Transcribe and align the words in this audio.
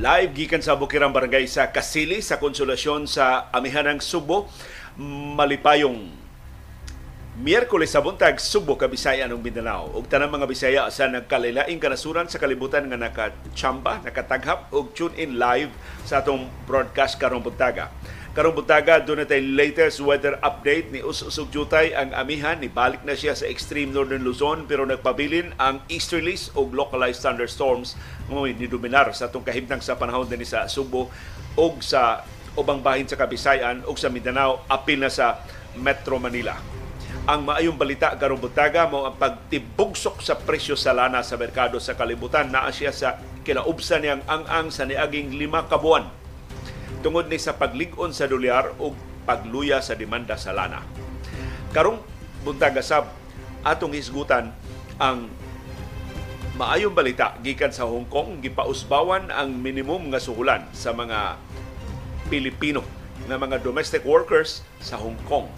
Live 0.00 0.32
gikan 0.32 0.64
sa 0.64 0.80
Bukirang 0.80 1.12
Barangay 1.12 1.44
sa 1.44 1.68
Kasili 1.68 2.24
sa 2.24 2.40
Konsolasyon 2.40 3.04
sa 3.04 3.52
Amihanang 3.52 4.00
Subo. 4.00 4.48
Malipayong 5.36 6.08
Miyerkules 7.36 7.92
sa 7.92 8.00
buntag 8.00 8.40
Subo 8.40 8.80
ka 8.80 8.88
Bisaya 8.88 9.28
ng 9.28 9.36
Mindanao 9.36 9.92
ug 9.92 10.08
tanang 10.08 10.32
mga 10.32 10.48
Bisaya 10.48 10.82
sa 10.88 11.04
nagkalilaing 11.04 11.76
kanasuran 11.76 12.32
sa 12.32 12.40
kalibutan 12.40 12.88
nga 12.88 12.96
nakachamba, 12.96 14.00
nakataghap 14.00 14.72
ug 14.72 14.88
tune 14.96 15.12
in 15.20 15.36
live 15.36 15.68
sa 16.08 16.24
atong 16.24 16.48
broadcast 16.64 17.20
karong 17.20 17.44
buntaga. 17.44 17.92
Karong 18.30 18.54
buntaga 18.54 19.02
doon 19.02 19.26
natay 19.26 19.42
latest 19.42 19.98
weather 19.98 20.38
update 20.38 20.94
ni 20.94 21.02
Ususog 21.02 21.50
Jutay. 21.50 21.90
Ang 21.98 22.14
amihan 22.14 22.54
ni 22.54 22.70
balik 22.70 23.02
na 23.02 23.18
siya 23.18 23.34
sa 23.34 23.42
extreme 23.50 23.90
northern 23.90 24.22
Luzon 24.22 24.70
pero 24.70 24.86
nagpabilin 24.86 25.50
ang 25.58 25.82
easterlies 25.90 26.54
ug 26.54 26.70
localized 26.70 27.26
thunderstorms 27.26 27.98
mo 28.30 28.46
ni 28.46 28.70
dominar 28.70 29.10
sa 29.18 29.26
atong 29.26 29.42
kahimtang 29.42 29.82
sa 29.82 29.98
panahon 29.98 30.30
dinhi 30.30 30.46
sa 30.46 30.70
Subo 30.70 31.10
ug 31.58 31.82
sa 31.82 32.22
ubang 32.54 32.78
bahin 32.78 33.10
sa 33.10 33.18
Kabisayan 33.18 33.82
ug 33.82 33.98
sa 33.98 34.06
Mindanao 34.06 34.62
apil 34.70 35.02
na 35.02 35.10
sa 35.10 35.42
Metro 35.74 36.22
Manila. 36.22 36.54
Ang 37.26 37.50
maayong 37.50 37.74
balita 37.74 38.14
karong 38.14 38.46
buntaga 38.46 38.86
mo 38.86 39.10
ang 39.10 39.18
pagtibugsok 39.18 40.22
sa 40.22 40.38
presyo 40.38 40.78
sa 40.78 40.94
lana 40.94 41.26
sa 41.26 41.34
merkado 41.34 41.82
sa 41.82 41.98
kalibutan. 41.98 42.46
Naa 42.46 42.70
siya 42.70 42.94
sa 42.94 43.18
kinaubsan 43.42 44.06
niyang 44.06 44.22
ang-ang 44.30 44.70
sa 44.70 44.86
niaging 44.86 45.34
lima 45.34 45.66
ka 45.66 45.82
buwan 45.82 46.19
tungod 47.00 47.28
ni 47.28 47.40
sa 47.40 47.56
paglig-on 47.56 48.12
sa 48.12 48.28
dolyar 48.28 48.76
ug 48.76 48.96
pagluya 49.24 49.80
sa 49.84 49.96
demanda 49.96 50.36
sa 50.36 50.52
lana. 50.52 50.84
Karong 51.72 52.00
buntaga 52.44 52.80
sab 52.80 53.08
atong 53.60 53.92
hisgutan 53.92 54.52
ang 54.96 55.28
maayong 56.56 56.92
balita 56.92 57.36
gikan 57.40 57.72
sa 57.72 57.88
Hong 57.88 58.08
Kong 58.08 58.44
gipausbawan 58.44 59.32
ang 59.32 59.52
minimum 59.52 60.12
nga 60.12 60.20
suhulan 60.20 60.68
sa 60.76 60.92
mga 60.92 61.40
Pilipino 62.28 62.84
na 63.28 63.36
mga 63.36 63.60
domestic 63.64 64.04
workers 64.04 64.64
sa 64.80 65.00
Hong 65.00 65.16
Kong 65.28 65.48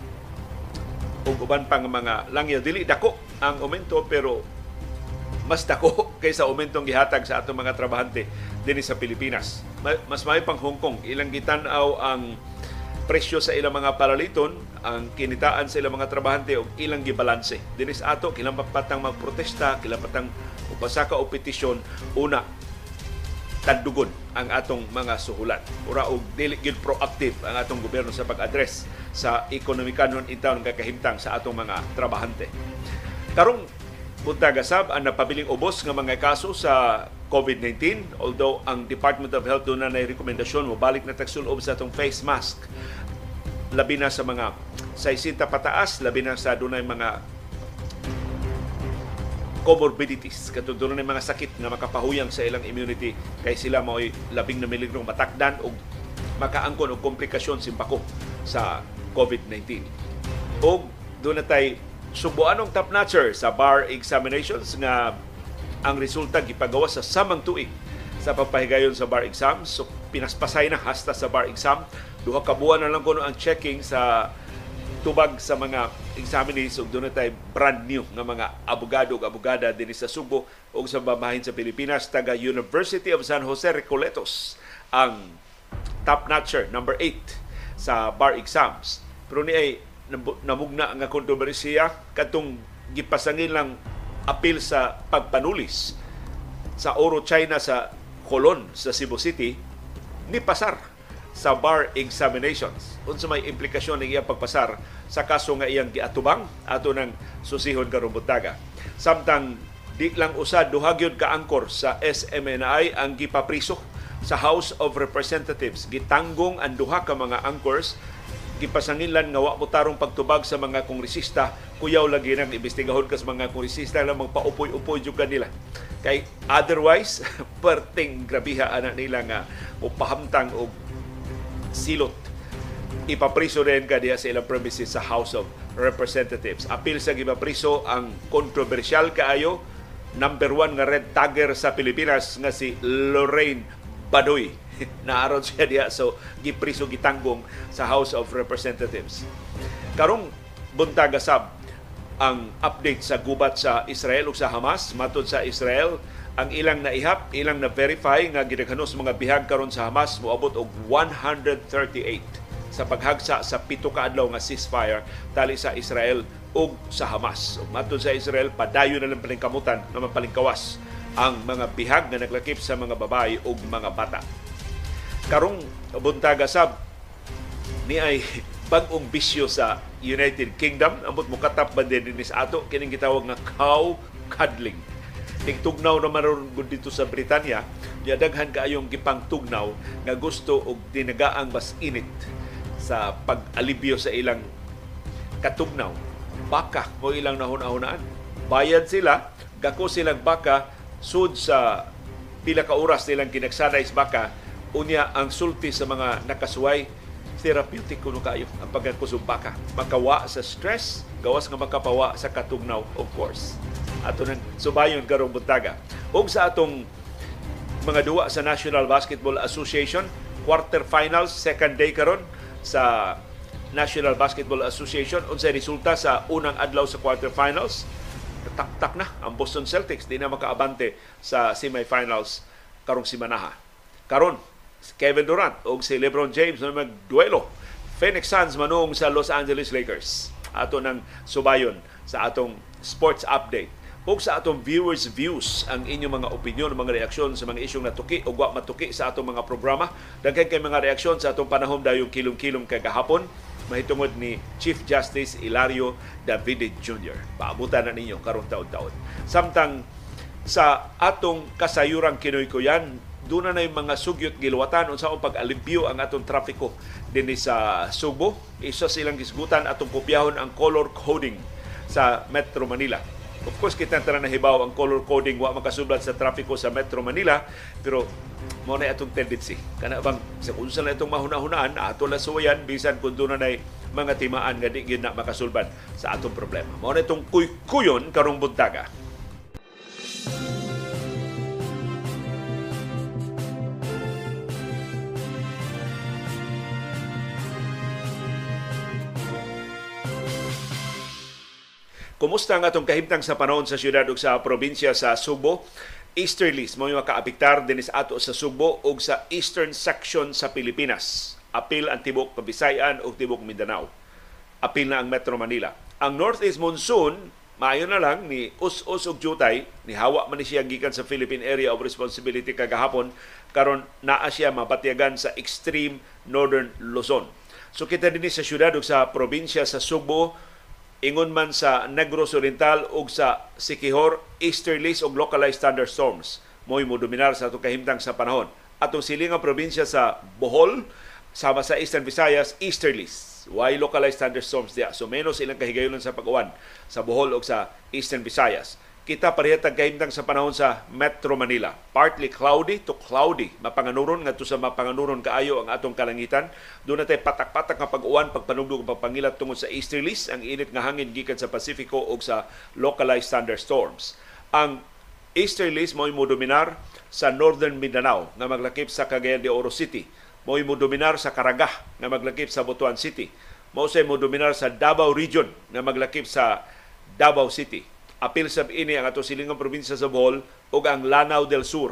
ug 1.22 1.36
uban 1.38 1.66
pang 1.70 1.86
mga 1.86 2.34
langyaw 2.34 2.58
dili 2.58 2.82
dako 2.82 3.14
ang 3.38 3.62
aumento 3.62 4.02
pero 4.06 4.42
mas 5.46 5.66
dako 5.66 6.08
kaysa 6.22 6.46
aumentong 6.46 6.86
gihatag 6.86 7.26
sa 7.26 7.42
atong 7.42 7.58
mga 7.58 7.74
trabahante 7.74 8.26
dinhi 8.62 8.82
sa 8.84 8.98
Pilipinas. 8.98 9.66
Mas 9.82 10.22
may 10.22 10.42
pang 10.42 10.58
Hong 10.58 10.78
Kong 10.78 11.02
ilang 11.02 11.34
gitan-aw 11.34 11.98
ang 11.98 12.38
presyo 13.10 13.42
sa 13.42 13.50
ilang 13.50 13.74
mga 13.74 13.98
paraliton, 13.98 14.54
ang 14.86 15.10
kinitaan 15.18 15.66
sa 15.66 15.82
ilang 15.82 15.98
mga 15.98 16.06
trabahante 16.06 16.54
ug 16.54 16.66
ilang 16.78 17.02
gibalanse. 17.02 17.58
Dinhi 17.74 17.94
sa 17.94 18.14
ato 18.14 18.30
kilampatang 18.30 19.02
magprotesta, 19.02 19.82
kilampatang 19.82 20.30
upasaka 20.70 21.18
o 21.18 21.26
petisyon 21.26 21.82
una 22.14 22.46
tandugon 23.62 24.10
ang 24.34 24.50
atong 24.50 24.90
mga 24.90 25.14
suhulan. 25.18 25.62
Ura 25.86 26.10
og 26.10 26.22
dili 26.34 26.58
gyud 26.58 26.78
proactive 26.82 27.36
ang 27.46 27.58
atong 27.58 27.78
gobyerno 27.82 28.10
sa 28.10 28.26
pag-address 28.26 28.86
sa 29.14 29.46
ekonomikanon 29.52 30.26
itaw 30.26 30.58
kakahimtang 30.62 31.22
sa 31.22 31.38
atong 31.38 31.54
mga 31.54 31.78
trabahante. 31.94 32.50
Karong 33.38 33.81
buntaga 34.22 34.62
sab 34.62 34.94
ang 34.94 35.02
napabiling 35.02 35.50
ubos 35.50 35.82
nga 35.82 35.90
mga 35.90 36.14
kaso 36.22 36.54
sa 36.54 37.04
COVID-19 37.26 38.06
although 38.22 38.62
ang 38.62 38.86
Department 38.86 39.34
of 39.34 39.42
Health 39.42 39.66
doon 39.66 39.82
na 39.82 39.90
rekomendasyon 39.90 40.70
mo 40.70 40.78
balik 40.78 41.02
na 41.02 41.10
tagsulob 41.10 41.58
sa 41.58 41.74
atong 41.74 41.90
face 41.90 42.22
mask 42.22 42.62
labi 43.74 43.98
na 43.98 44.06
sa 44.14 44.22
mga 44.22 44.54
60 44.94 45.42
pataas 45.42 45.98
labi 46.06 46.22
na 46.22 46.38
sa 46.38 46.54
dunay 46.54 46.86
mga 46.86 47.18
comorbidities 49.62 50.50
katong 50.50 50.78
doon 50.78 50.98
ng 50.98 51.06
mga 51.06 51.22
sakit 51.22 51.58
nga 51.58 51.70
makapahuyang 51.70 52.30
sa 52.30 52.42
ilang 52.42 52.62
immunity 52.66 53.14
kay 53.42 53.54
sila 53.54 53.78
mo'y 53.78 54.10
labing 54.34 54.58
na 54.58 54.66
miligrong 54.66 55.06
matakdan 55.06 55.58
o 55.62 55.70
makaangkon 56.42 56.94
og 56.94 57.02
komplikasyon 57.02 57.62
simpako 57.62 58.02
sa 58.42 58.82
COVID-19. 59.14 59.86
O 60.66 60.82
doon 61.22 61.38
na 61.38 61.46
tay 61.46 61.78
subuanong 62.12 62.68
top 62.72 62.92
notcher 62.92 63.32
sa 63.32 63.48
bar 63.48 63.88
examinations 63.88 64.76
nga 64.76 65.16
ang 65.82 65.96
resulta 65.98 66.44
gipagawa 66.44 66.86
sa 66.86 67.00
samang 67.00 67.40
tuig 67.42 67.72
sa 68.22 68.36
pagpahigayon 68.36 68.94
sa 68.94 69.08
bar 69.08 69.26
exam. 69.26 69.66
So 69.66 69.88
pinaspasay 70.14 70.70
na 70.70 70.78
hasta 70.78 71.10
sa 71.16 71.26
bar 71.26 71.50
exam. 71.50 71.82
Duha 72.22 72.44
ka 72.44 72.54
buwan 72.54 72.86
na 72.86 72.92
lang 72.92 73.02
kuno 73.02 73.24
ang 73.24 73.34
checking 73.34 73.82
sa 73.82 74.30
tubag 75.02 75.42
sa 75.42 75.58
mga 75.58 75.90
examinees 76.14 76.78
ug 76.78 76.86
doon 76.86 77.10
tay 77.10 77.34
brand 77.50 77.82
new 77.90 78.06
nga 78.14 78.22
mga 78.22 78.46
abogado 78.62 79.18
ug 79.18 79.26
abogada 79.26 79.74
dinhi 79.74 79.90
sa 79.90 80.06
Subo 80.06 80.46
ug 80.70 80.86
sa 80.86 81.02
babahin 81.02 81.42
sa 81.42 81.50
Pilipinas 81.50 82.06
taga 82.06 82.38
University 82.38 83.10
of 83.10 83.26
San 83.26 83.42
Jose 83.42 83.66
Recoletos 83.66 84.54
ang 84.94 85.34
top 86.06 86.30
notcher 86.30 86.70
number 86.70 86.94
8 87.02 87.18
sa 87.74 88.14
bar 88.14 88.38
exams 88.38 89.02
pero 89.26 89.42
ni 89.42 89.50
ay 89.50 89.82
namugna 90.44 90.92
nga 90.92 91.08
kontrobersiya 91.08 92.12
katong 92.12 92.60
gipasangin 92.92 93.52
lang 93.52 93.68
apil 94.28 94.60
sa 94.60 95.00
pagpanulis 95.08 95.96
sa 96.76 96.94
Oro 97.00 97.24
China 97.24 97.56
sa 97.58 97.90
Colon 98.28 98.70
sa 98.76 98.94
Cebu 98.94 99.18
City 99.18 99.56
ni 100.30 100.38
pasar 100.38 100.78
sa 101.32 101.56
bar 101.56 101.90
examinations. 101.96 103.00
Unsa 103.08 103.26
may 103.26 103.42
implikasyon 103.48 104.04
ng 104.04 104.10
iyang 104.12 104.28
pagpasar 104.28 104.76
sa 105.08 105.24
kaso 105.24 105.56
nga 105.56 105.66
iyang 105.66 105.88
giatubang 105.88 106.44
ato 106.68 106.92
ng 106.92 107.10
susihon 107.40 107.88
karong 107.88 108.12
buntaga. 108.12 108.60
Samtang 109.00 109.56
di 109.96 110.12
lang 110.16 110.36
usa 110.36 110.64
duha 110.64 110.96
gyud 110.96 111.16
ka 111.16 111.32
angkor 111.32 111.68
sa 111.72 111.96
SMNI 112.00 112.96
ang 112.96 113.16
gipapriso 113.16 113.80
sa 114.22 114.38
House 114.38 114.70
of 114.78 114.94
Representatives. 114.94 115.90
Gitanggong 115.90 116.62
ang 116.62 116.78
duha 116.78 117.02
ka 117.02 117.16
mga 117.16 117.42
anchors 117.42 117.98
gipasangilan 118.62 119.34
nga 119.34 119.40
wa 119.42 119.58
mo 119.58 119.66
tarong 119.66 119.98
pagtubag 119.98 120.46
sa 120.46 120.54
mga 120.54 120.86
kongresista 120.86 121.50
kuyaw 121.82 122.06
lagi 122.06 122.38
nang 122.38 122.54
imbestigahon 122.54 123.10
kas 123.10 123.26
mga 123.26 123.50
kongresista 123.50 124.06
lang 124.06 124.22
magpaupoy-upoy 124.22 125.02
jud 125.02 125.18
kanila 125.18 125.50
kay 126.06 126.22
otherwise 126.46 127.26
perting 127.64 128.22
grabiha 128.22 128.70
ana 128.70 128.94
nila 128.94 129.26
nga 129.26 129.38
upahamtang 129.82 130.54
og 130.54 130.70
silot 131.74 132.14
ipapriso 133.10 133.66
rin 133.66 133.82
ka 133.82 133.98
diya 133.98 134.14
sa 134.14 134.30
ilang 134.30 134.46
premises 134.46 134.94
sa 134.94 135.02
House 135.02 135.34
of 135.34 135.48
Representatives. 135.74 136.70
Apil 136.70 137.02
sa 137.02 137.16
gipapriso 137.16 137.82
ang 137.82 138.14
kontrobersyal 138.30 139.10
kaayo 139.10 139.58
number 140.14 140.52
one 140.52 140.76
nga 140.76 140.86
red 140.86 141.10
tagger 141.16 141.56
sa 141.56 141.72
Pilipinas 141.72 142.36
nga 142.38 142.52
si 142.52 142.76
Lorraine 142.84 143.64
Badoy. 144.12 144.52
Naaron 145.08 145.40
siya 145.40 145.64
diya 145.64 145.84
so 145.88 146.20
gipriso 146.44 146.84
gitanggong 146.84 147.40
sa 147.72 147.88
House 147.88 148.12
of 148.12 148.28
Representatives. 148.36 149.24
Karong 149.96 150.28
buntaga 150.76 151.16
sab 151.16 151.48
ang 152.20 152.52
update 152.60 153.00
sa 153.00 153.16
gubat 153.16 153.56
sa 153.56 153.88
Israel 153.88 154.28
ug 154.28 154.36
sa 154.36 154.52
Hamas 154.52 154.92
matod 154.92 155.24
sa 155.24 155.40
Israel 155.40 155.96
ang 156.32 156.48
ilang 156.48 156.80
naihap, 156.80 157.32
ilang 157.36 157.60
na 157.60 157.68
verify 157.68 158.24
nga 158.28 158.44
gidaghanos 158.44 158.96
mga 158.96 159.16
bihag 159.16 159.44
karon 159.48 159.72
sa 159.72 159.88
Hamas 159.88 160.20
moabot 160.20 160.52
og 160.56 160.68
138 160.88 162.20
sa 162.72 162.88
paghagsa 162.88 163.44
sa 163.44 163.56
pito 163.60 163.92
ka 163.92 164.08
adlaw 164.08 164.28
nga 164.32 164.40
ceasefire 164.40 165.04
tali 165.36 165.60
sa 165.60 165.76
Israel 165.76 166.24
ug 166.56 166.72
sa 166.88 167.08
Hamas. 167.08 167.60
Ug 167.60 167.68
matod 167.68 168.00
sa 168.00 168.16
Israel 168.16 168.48
padayon 168.48 169.00
na 169.04 169.12
lang 169.12 169.20
palingkamutan 169.20 169.84
nga 169.84 170.00
mapalingkawas 170.00 170.80
ang 171.18 171.44
mga 171.44 171.66
bihag 171.76 172.04
nga 172.08 172.20
naglakip 172.20 172.56
sa 172.56 172.78
mga 172.78 172.96
babae 172.96 173.40
ug 173.44 173.58
mga 173.68 173.90
bata. 173.92 174.20
Karong 175.28 175.60
buntaga 176.00 176.48
sab 176.48 176.80
ni 177.84 178.00
ay 178.00 178.24
bag-ong 178.72 179.12
bisyo 179.12 179.44
sa 179.50 179.84
United 180.00 180.56
Kingdom 180.56 181.04
ambot 181.04 181.28
mo 181.28 181.36
katap 181.36 181.76
ba 181.76 181.84
din 181.84 182.16
sa 182.24 182.48
ato 182.48 182.64
kining 182.72 182.88
gitawag 182.88 183.28
nga 183.28 183.36
cow 183.60 184.00
cuddling 184.32 184.80
tigtugnaw 185.42 185.98
naman 185.98 186.22
ron 186.22 186.68
dito 186.70 186.88
sa 186.88 187.02
Britanya, 187.02 187.66
ya 188.06 188.14
daghan 188.14 188.54
kaayong 188.54 188.86
gipang 188.86 189.26
tugnaw 189.26 189.74
nga 190.06 190.14
gusto 190.14 190.62
og 190.62 190.78
dinagaang 190.94 191.50
mas 191.50 191.74
init 191.82 192.06
sa 192.78 193.14
pag-alibyo 193.26 193.98
sa 193.98 194.14
ilang 194.14 194.38
katugnaw. 195.42 195.90
Baka 196.46 196.86
mo 197.02 197.10
ilang 197.10 197.38
nahuna-hunaan. 197.38 197.98
Bayad 198.46 198.86
sila, 198.86 199.34
gako 199.58 199.90
silang 199.90 200.22
baka 200.22 200.70
sud 201.02 201.34
sa 201.34 201.90
pila 202.46 202.62
ka 202.62 202.78
oras 202.78 203.04
nilang 203.10 203.28
kinagsanay 203.28 203.82
sa 203.82 203.94
baka 203.94 204.22
unya 204.72 205.12
ang 205.12 205.28
sulti 205.28 205.68
sa 205.74 205.84
mga 205.84 206.24
nakasuway. 206.24 206.88
Therapeutic 207.42 207.98
kuno 207.98 208.22
kayo 208.22 208.46
ang 208.62 208.70
pagkakusog. 208.70 209.26
Baka 209.26 209.52
makawa 209.74 210.30
sa 210.30 210.40
stress 210.40 211.02
gawas 211.20 211.50
nga 211.50 211.58
makapawa 211.58 212.14
sa 212.14 212.30
katugnaw 212.30 212.86
of 212.94 213.06
course. 213.18 213.58
Ato 214.06 214.22
nang 214.26 214.38
subayon 214.58 215.02
karong 215.06 215.30
buntaga. 215.30 215.74
Ug 216.14 216.30
sa 216.30 216.50
atong 216.50 216.86
mga 217.82 218.00
duwa 218.06 218.30
sa 218.30 218.46
National 218.46 218.86
Basketball 218.86 219.42
Association, 219.42 220.06
quarterfinals, 220.46 221.34
second 221.34 221.74
day 221.74 221.90
karon 221.90 222.22
sa 222.62 223.14
National 223.74 224.14
Basketball 224.14 224.62
Association. 224.62 225.22
Unsay 225.26 225.50
resulta 225.50 225.98
sa 225.98 226.26
unang 226.30 226.54
adlaw 226.62 226.86
sa 226.86 227.02
quarterfinals 227.02 227.82
taktak 228.58 228.98
na 228.98 229.06
ang 229.22 229.38
Boston 229.38 229.64
Celtics 229.64 230.10
di 230.10 230.18
na 230.18 230.30
makaabante 230.30 230.98
sa 231.22 231.54
semifinals 231.54 232.42
karong 232.82 233.06
simanaha 233.06 233.54
karon 234.10 234.36
Kevin 234.98 235.24
Durant 235.24 235.54
o 235.62 235.78
si 235.78 235.94
LeBron 235.94 236.34
James 236.34 236.58
na 236.58 236.74
magduelo. 236.74 237.46
Phoenix 238.02 238.26
Suns 238.26 238.58
manung 238.58 238.90
sa 238.98 239.06
Los 239.06 239.30
Angeles 239.30 239.70
Lakers. 239.70 240.34
Ato 240.50 240.82
ng 240.82 240.98
subayon 241.22 241.78
sa 242.02 242.26
atong 242.26 242.58
sports 242.82 243.22
update 243.30 243.70
ug 244.02 244.18
sa 244.18 244.42
atong 244.42 244.58
viewers 244.58 245.06
views 245.06 245.62
ang 245.70 245.86
inyong 245.86 246.18
mga 246.18 246.28
opinion 246.34 246.74
mga 246.74 246.98
reaksyon 246.98 247.38
sa 247.38 247.46
mga 247.46 247.62
isyong 247.62 247.86
natuki 247.86 248.18
o 248.26 248.34
wa 248.34 248.50
matuki 248.50 248.90
sa 248.90 249.14
atong 249.14 249.30
mga 249.30 249.46
programa 249.46 249.94
daghan 250.26 250.50
kay 250.50 250.58
mga 250.58 250.82
reaksyon 250.90 251.22
sa 251.22 251.30
atong 251.30 251.46
panahon 251.46 251.78
dayong 251.78 252.10
kilom-kilom 252.10 252.66
kay 252.66 252.82
gahapon 252.82 253.30
mahitungod 253.72 254.12
ni 254.20 254.36
Chief 254.60 254.76
Justice 254.84 255.40
Ilario 255.40 255.96
Davide 256.28 256.76
Jr. 256.84 257.16
Paabutan 257.40 257.88
na 257.88 257.96
ninyo 257.96 258.20
karong 258.20 258.52
taon-taon. 258.52 258.92
Samtang 259.24 259.80
sa 260.44 260.92
atong 261.00 261.48
kasayurang 261.56 262.20
kinoy-kuyan, 262.20 263.00
doon 263.24 263.54
na 263.54 263.64
mga 263.64 263.94
sugyot 263.96 264.36
giluwatan 264.36 264.92
unsa 264.92 265.08
ang 265.08 265.22
pag-alimpyo 265.22 265.86
ang 265.88 266.02
atong 266.02 266.26
trafiko 266.26 266.74
dinhi 267.14 267.38
sa 267.38 267.88
Subo. 267.88 268.36
Isa 268.60 268.90
silang 268.90 269.16
gisgutan 269.16 269.64
atong 269.64 269.88
kopyahon 269.88 270.36
ang 270.36 270.52
color 270.52 270.92
coding 270.92 271.38
sa 271.86 272.28
Metro 272.28 272.66
Manila 272.68 273.21
Of 273.42 273.58
course, 273.58 273.74
kita 273.74 273.98
na 274.06 274.22
nahibaw 274.22 274.62
ang 274.62 274.70
color 274.70 275.02
coding 275.02 275.34
wa 275.42 275.50
makasublat 275.50 275.98
sa 275.98 276.14
trafiko 276.14 276.54
sa 276.54 276.70
Metro 276.70 277.02
Manila, 277.02 277.42
pero 277.82 278.06
mo 278.62 278.78
na 278.78 278.86
atong 278.86 279.10
tendency. 279.10 279.58
Kana 279.82 279.98
bang 279.98 280.18
sa 280.38 280.54
unsa 280.54 280.78
na 280.86 280.94
itong 280.94 281.10
mahuna-hunaan, 281.10 281.74
ato 281.74 282.06
la 282.06 282.22
suwayan 282.22 282.62
bisan 282.62 283.02
kun 283.02 283.18
na 283.18 283.50
mga 283.92 284.14
timaan 284.14 284.62
nga 284.62 284.70
di 284.70 284.86
na 284.94 285.10
makasulban 285.10 285.66
sa 285.98 286.14
atong 286.14 286.32
problema. 286.32 286.70
Mo 286.78 286.94
na 286.94 287.02
itong 287.02 287.26
kuy-kuyon 287.34 288.14
karong 288.14 288.38
buntaga. 288.38 288.86
Kumusta 302.22 302.54
ang 302.54 302.62
atong 302.62 302.86
kahimtang 302.86 303.18
sa 303.18 303.34
panahon 303.34 303.66
sa 303.66 303.74
syudad 303.74 304.06
ug 304.06 304.14
sa 304.14 304.38
probinsya 304.38 304.94
sa 304.94 305.18
Subo? 305.18 305.66
Easterlies 306.14 306.78
mo 306.78 306.86
makaapektar 306.86 307.66
dinis 307.66 307.90
ato 307.90 308.14
sa 308.22 308.30
Subo 308.30 308.78
ug 308.86 309.02
sa 309.02 309.26
eastern 309.26 309.74
section 309.74 310.30
sa 310.30 310.54
Pilipinas. 310.54 311.34
Apil 311.50 311.90
ang 311.90 311.98
tibok 311.98 312.38
Pabisayan 312.38 313.02
ug 313.02 313.18
tibok 313.18 313.42
Mindanao. 313.42 313.90
Apil 314.62 314.86
na 314.94 315.02
ang 315.02 315.10
Metro 315.10 315.34
Manila. 315.34 315.74
Ang 315.98 316.14
northeast 316.14 316.62
monsoon 316.62 317.34
maayo 317.58 317.90
na 317.90 317.98
lang 317.98 318.30
ni 318.30 318.54
us-us 318.62 319.10
og 319.10 319.18
jutay 319.18 319.66
ni 319.82 319.98
hawa 319.98 320.30
man 320.30 320.38
ni 320.38 320.46
gikan 320.46 320.94
sa 320.94 321.02
Philippine 321.02 321.42
Area 321.42 321.74
of 321.74 321.82
Responsibility 321.82 322.54
kagahapon 322.54 323.10
karon 323.50 323.82
naa 323.98 324.30
siya 324.30 324.54
mapatyagan 324.54 325.18
sa 325.18 325.34
extreme 325.34 325.98
northern 326.30 326.70
Luzon. 326.78 327.26
So 327.74 327.90
kita 327.90 328.14
dinhi 328.14 328.30
sa 328.30 328.46
syudad 328.46 328.78
ug 328.78 328.86
sa 328.86 329.10
probinsya 329.10 329.66
sa 329.66 329.82
Subo 329.82 330.51
ingon 331.02 331.34
man 331.34 331.50
sa 331.50 331.90
Negros 331.90 332.30
Oriental 332.32 332.86
ug 332.94 333.10
sa 333.10 333.50
Sikihor, 333.58 334.22
easterlies 334.38 335.02
ug 335.02 335.18
localized 335.18 335.58
thunderstorms 335.58 336.38
mo'y 336.70 336.86
mo 336.86 336.94
dominar 336.94 337.34
sa 337.34 337.50
atong 337.50 337.58
kahimtang 337.58 337.98
sa 337.98 338.14
panahon. 338.14 338.46
Atong 338.78 339.02
silingang 339.02 339.42
probinsya 339.42 339.82
sa 339.82 340.22
Bohol, 340.38 340.86
sama 341.34 341.66
sa 341.66 341.74
Eastern 341.74 342.06
Visayas, 342.06 342.54
easterlies. 342.62 343.50
Why 343.50 343.74
localized 343.74 344.22
thunderstorms 344.22 344.78
diya? 344.78 344.94
So 344.94 345.10
menos 345.10 345.42
ilang 345.42 345.58
kahigayon 345.58 345.98
sa 345.98 346.14
pag-uwan 346.14 346.54
sa 346.86 347.02
Bohol 347.02 347.34
ug 347.34 347.42
sa 347.42 347.74
Eastern 347.90 348.22
Visayas 348.22 348.78
kita 349.02 349.34
parehitag 349.34 349.74
kahimtang 349.74 350.14
sa 350.14 350.22
panahon 350.22 350.54
sa 350.54 350.86
Metro 350.86 351.34
Manila. 351.34 351.74
Partly 351.90 352.30
cloudy 352.30 352.78
to 352.86 352.94
cloudy. 352.94 353.50
Mapanganuron 353.58 354.22
ngadto 354.22 354.46
sa 354.46 354.62
mapanganuron 354.62 355.18
kaayo 355.18 355.66
ang 355.66 355.74
atong 355.74 355.90
kalangitan. 355.90 356.46
Doon 356.86 357.02
natay 357.02 357.18
patak-patak 357.18 357.82
nga 357.82 357.90
pag-uwan, 357.90 358.30
pagpanugdog 358.30 358.86
ug 358.86 358.90
pagpangilat 358.94 359.42
tungod 359.42 359.58
sa 359.58 359.66
easterlies, 359.66 360.30
ang 360.30 360.46
init 360.46 360.70
nga 360.70 360.86
hangin 360.86 361.10
gikan 361.10 361.34
sa 361.34 361.50
Pasifiko 361.50 361.98
ug 361.98 362.22
sa 362.22 362.46
localized 362.78 363.26
thunderstorms. 363.26 364.14
Ang 364.54 364.78
easterlies 365.34 365.98
mo 365.98 366.06
mo 366.14 366.22
dominar 366.22 366.78
sa 367.10 367.34
Northern 367.34 367.82
Mindanao 367.82 368.30
nga 368.38 368.46
maglakip 368.46 368.86
sa 368.86 369.10
Cagayan 369.10 369.42
de 369.42 369.50
Oro 369.50 369.74
City. 369.74 370.06
Mo 370.46 370.54
mo 370.62 370.78
dominar 370.78 371.18
sa 371.18 371.34
Caragah 371.34 371.74
nga 371.98 372.06
maglakip 372.06 372.54
sa 372.54 372.62
Butuan 372.62 372.94
City. 372.94 373.34
Mo 373.74 373.90
mo 374.06 374.14
dominar 374.14 374.54
sa 374.54 374.70
Davao 374.70 375.10
Region 375.10 375.50
nga 375.74 375.82
maglakip 375.82 376.22
sa 376.22 376.62
Davao 377.18 377.50
City 377.50 377.91
apil 378.22 378.46
sab 378.46 378.70
ini 378.70 378.94
ang 378.94 379.10
ato 379.10 379.18
silingang 379.18 379.58
probinsya 379.58 379.98
sa 379.98 380.06
Bohol 380.06 380.46
ug 380.70 380.82
ang 380.86 381.02
Lanao 381.02 381.42
del 381.50 381.66
Sur. 381.66 381.90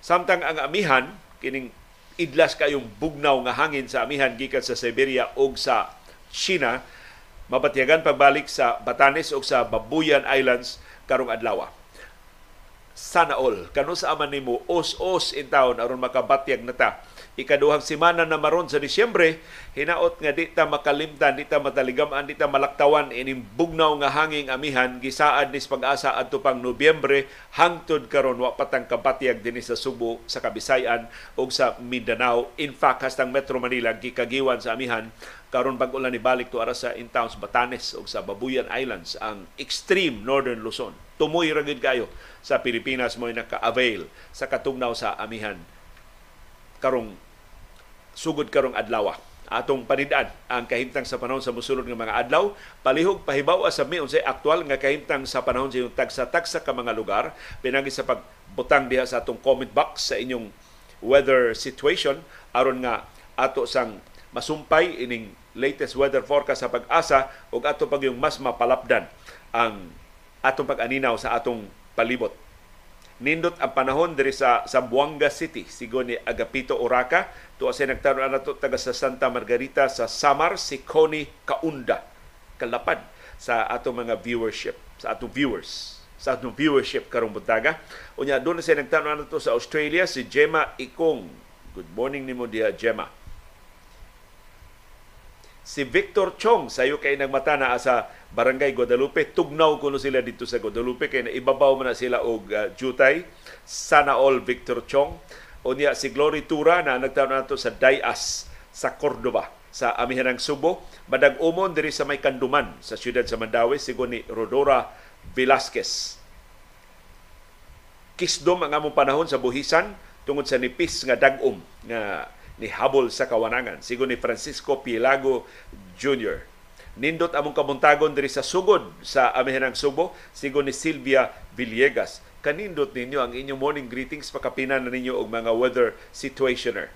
Samtang 0.00 0.40
ang 0.40 0.56
amihan 0.56 1.12
kining 1.44 1.68
idlas 2.16 2.56
kayong 2.56 2.88
bugnaw 2.96 3.36
nga 3.44 3.52
hangin 3.60 3.84
sa 3.84 4.08
amihan 4.08 4.32
gikan 4.40 4.64
sa 4.64 4.72
Siberia 4.72 5.28
ug 5.36 5.60
sa 5.60 5.92
China 6.32 6.80
mapatyagan 7.52 8.00
pagbalik 8.00 8.48
sa 8.48 8.80
Batanes 8.80 9.36
ug 9.36 9.44
sa 9.44 9.68
Babuyan 9.68 10.24
Islands 10.24 10.80
karong 11.04 11.28
adlaw. 11.28 11.68
Sana 12.96 13.38
all 13.38 13.70
kano 13.70 13.94
sa 13.96 14.12
aman 14.12 14.30
nimo 14.30 14.66
os-os 14.66 15.32
in 15.32 15.48
town 15.48 15.78
aron 15.78 16.02
makabatyag 16.02 16.66
na 16.66 16.74
ta 16.76 17.00
ikaduhang 17.40 17.80
semana 17.80 18.28
na 18.28 18.36
maron 18.36 18.68
sa 18.68 18.76
Disyembre, 18.76 19.40
hinaot 19.72 20.20
nga 20.20 20.32
di 20.34 20.52
ta 20.52 20.68
makalimtan, 20.68 21.40
di 21.40 21.48
ta 21.48 21.56
mataligaman, 21.56 22.28
di 22.28 22.36
ta 22.36 22.50
malaktawan 22.50 23.14
ining 23.14 23.40
bugnaw 23.56 23.96
nga 24.02 24.12
hanging 24.12 24.52
amihan 24.52 25.00
gisaad 25.00 25.48
nis 25.48 25.70
pag-asa 25.70 26.12
adto 26.12 26.44
pang 26.44 26.60
Nobyembre 26.60 27.30
hangtod 27.56 28.12
karon 28.12 28.36
wa 28.36 28.52
patang 28.52 28.84
kabatyag 28.84 29.40
dinhi 29.40 29.64
sa 29.64 29.78
Subo, 29.78 30.20
sa 30.28 30.44
Kabisayan 30.44 31.08
ug 31.38 31.48
sa 31.48 31.80
Mindanao. 31.80 32.52
In 32.60 32.76
fact, 32.76 33.06
hastang 33.08 33.32
Metro 33.32 33.56
Manila 33.56 33.96
gikagiwan 33.96 34.60
sa 34.60 34.76
amihan 34.76 35.08
karon 35.48 35.80
bag 35.80 35.94
ulan 35.94 36.12
ni 36.12 36.20
balik 36.20 36.52
to 36.52 36.60
ara 36.60 36.76
sa 36.76 36.92
in 36.92 37.08
towns 37.08 37.34
Batanes 37.40 37.96
ug 37.96 38.04
sa 38.04 38.20
Babuyan 38.20 38.68
Islands 38.68 39.16
ang 39.18 39.48
extreme 39.56 40.22
northern 40.22 40.60
Luzon. 40.60 41.09
Tumoy 41.20 41.52
ra 41.52 41.60
kayo. 41.60 42.08
Sa 42.40 42.64
Pilipinas 42.64 43.20
mo 43.20 43.28
naka-avail 43.28 44.08
sa 44.32 44.48
katugnaw 44.48 44.96
sa 44.96 45.12
amihan 45.20 45.60
karong 46.80 47.12
sugod 48.16 48.48
karong 48.48 48.72
adlaw 48.72 49.12
atong 49.52 49.84
panidaan 49.84 50.32
ang 50.48 50.64
kahimtang 50.64 51.04
sa 51.04 51.20
panahon 51.20 51.44
sa 51.44 51.52
musulod 51.52 51.84
nga 51.84 51.98
mga 51.98 52.24
adlaw 52.24 52.56
palihog 52.80 53.26
pahibaw 53.28 53.68
sa 53.68 53.84
mi 53.84 54.00
unsay 54.00 54.24
aktual 54.24 54.64
nga 54.64 54.80
kahimtang 54.80 55.28
sa 55.28 55.44
panahon 55.44 55.68
sa 55.68 55.84
inyong 55.84 55.92
tagsa-tagsa 55.92 56.64
ka 56.64 56.72
mga 56.72 56.96
lugar. 56.96 57.36
Pinagi 57.60 57.92
sa 57.92 58.08
pagbutang 58.08 58.88
diha 58.88 59.04
sa 59.04 59.20
atong 59.20 59.36
comment 59.44 59.68
box 59.68 60.08
sa 60.08 60.16
inyong 60.16 60.48
weather 61.04 61.52
situation 61.52 62.24
aron 62.56 62.80
nga 62.80 63.04
ato 63.36 63.68
sang 63.68 64.00
masumpay 64.32 65.04
ining 65.04 65.36
latest 65.52 65.98
weather 65.98 66.24
forecast 66.24 66.64
sa 66.64 66.72
pag-asa 66.72 67.28
ug 67.52 67.66
ato 67.68 67.84
pag 67.90 68.00
yung 68.06 68.16
mas 68.16 68.40
mapalapdan 68.40 69.04
ang 69.52 69.90
atong 70.40 70.68
pag-aninaw 70.68 71.16
sa 71.20 71.36
atong 71.36 71.68
palibot. 71.92 72.32
Nindot 73.20 73.52
ang 73.60 73.76
panahon 73.76 74.16
diri 74.16 74.32
sa 74.32 74.64
Zamboanga 74.64 75.28
City 75.28 75.68
sigon 75.68 76.08
ni 76.08 76.16
Agapito 76.16 76.80
Uraca. 76.80 77.28
Tuwa 77.60 77.76
sa 77.76 77.84
nagtaron 77.84 78.32
nato 78.32 78.56
taga 78.56 78.80
sa 78.80 78.96
Santa 78.96 79.28
Margarita 79.28 79.92
sa 79.92 80.08
Samar 80.08 80.56
si 80.56 80.80
Connie 80.80 81.28
Kaunda. 81.44 82.00
Kalapad 82.56 83.04
sa 83.36 83.68
ato 83.68 83.92
mga 83.92 84.16
viewership 84.24 84.76
sa 84.96 85.12
ato 85.12 85.28
viewers 85.28 86.00
sa 86.20 86.36
atong 86.36 86.52
viewership 86.52 87.12
karong 87.12 87.32
buntaga. 87.32 87.80
Unya 88.16 88.40
doon 88.40 88.60
na 88.60 88.64
siya 88.64 88.80
nagtanon 88.80 89.24
nato 89.24 89.36
sa 89.36 89.52
Australia 89.52 90.08
si 90.08 90.24
Gemma 90.24 90.72
Ikong. 90.80 91.28
Good 91.76 91.92
morning 91.92 92.24
nimo 92.24 92.48
diha 92.48 92.72
Gemma 92.72 93.19
si 95.70 95.86
Victor 95.86 96.34
Chong 96.34 96.66
sayo 96.66 96.98
kay 96.98 97.14
nagmata 97.14 97.54
na 97.54 97.78
sa 97.78 98.10
Barangay 98.34 98.74
Guadalupe. 98.74 99.30
Tugnaw 99.30 99.78
kuno 99.78 100.02
sila 100.02 100.18
dito 100.18 100.42
sa 100.42 100.58
Guadalupe 100.58 101.06
kay 101.06 101.30
naibabaw 101.30 101.78
man 101.78 101.86
na 101.86 101.94
sila 101.94 102.26
og 102.26 102.50
uh, 102.50 102.74
jutay. 102.74 103.22
Sana 103.62 104.18
all 104.18 104.42
Victor 104.42 104.82
Chong. 104.90 105.14
Unya 105.62 105.94
si 105.94 106.10
Glory 106.10 106.42
Tura 106.50 106.82
na 106.82 106.98
nagtaon 106.98 107.30
nato 107.30 107.54
sa 107.54 107.70
Dayas 107.70 108.50
sa 108.74 108.98
Cordoba 108.98 109.46
sa 109.70 109.94
amihanang 109.94 110.42
Subo. 110.42 110.82
Madag 111.06 111.38
umon 111.38 111.70
diri 111.70 111.94
sa 111.94 112.02
may 112.02 112.18
kanduman 112.18 112.74
sa 112.82 112.98
siyudad 112.98 113.22
sa 113.30 113.38
Mandawi 113.38 113.78
sigon 113.78 114.10
ni 114.10 114.26
Rodora 114.26 114.90
Velasquez. 115.38 116.18
Kisdom 118.18 118.66
ang 118.66 118.74
among 118.74 118.98
panahon 118.98 119.30
sa 119.30 119.38
buhisan 119.38 119.94
tungod 120.26 120.50
sa 120.50 120.58
nipis 120.58 121.06
nga 121.06 121.14
dagom 121.14 121.62
nga 121.86 122.26
ni 122.60 122.68
habol 122.68 123.08
sa 123.08 123.24
kawanangan. 123.24 123.80
Sigon 123.80 124.12
ni 124.12 124.20
Francisco 124.20 124.84
Pilago 124.84 125.48
Jr. 125.96 126.44
Nindot 127.00 127.32
among 127.32 127.56
kabuntagon 127.56 128.12
diri 128.12 128.28
sa 128.28 128.44
sugod 128.44 128.92
sa 129.00 129.32
amihanang 129.32 129.72
Subo, 129.72 130.12
sigon 130.36 130.68
ni 130.68 130.74
Silvia 130.76 131.32
Villegas. 131.56 132.20
Kanindot 132.44 132.92
ninyo 132.92 133.20
ang 133.20 133.32
inyong 133.32 133.60
morning 133.60 133.88
greetings 133.88 134.28
pakapinan 134.28 134.84
na 134.84 134.92
ninyo 134.92 135.16
og 135.16 135.32
mga 135.32 135.52
weather 135.56 135.96
situationer. 136.12 136.92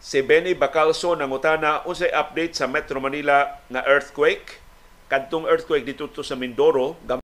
Si 0.00 0.20
Benny 0.22 0.52
Bacalso 0.52 1.16
nangutana 1.16 1.82
unsay 1.88 2.12
update 2.12 2.54
sa 2.54 2.68
Metro 2.68 3.00
Manila 3.00 3.58
nga 3.72 3.82
earthquake. 3.88 4.60
Kadtong 5.06 5.46
earthquake 5.46 5.86
dito 5.86 6.10
sa 6.10 6.34
Mindoro, 6.34 6.98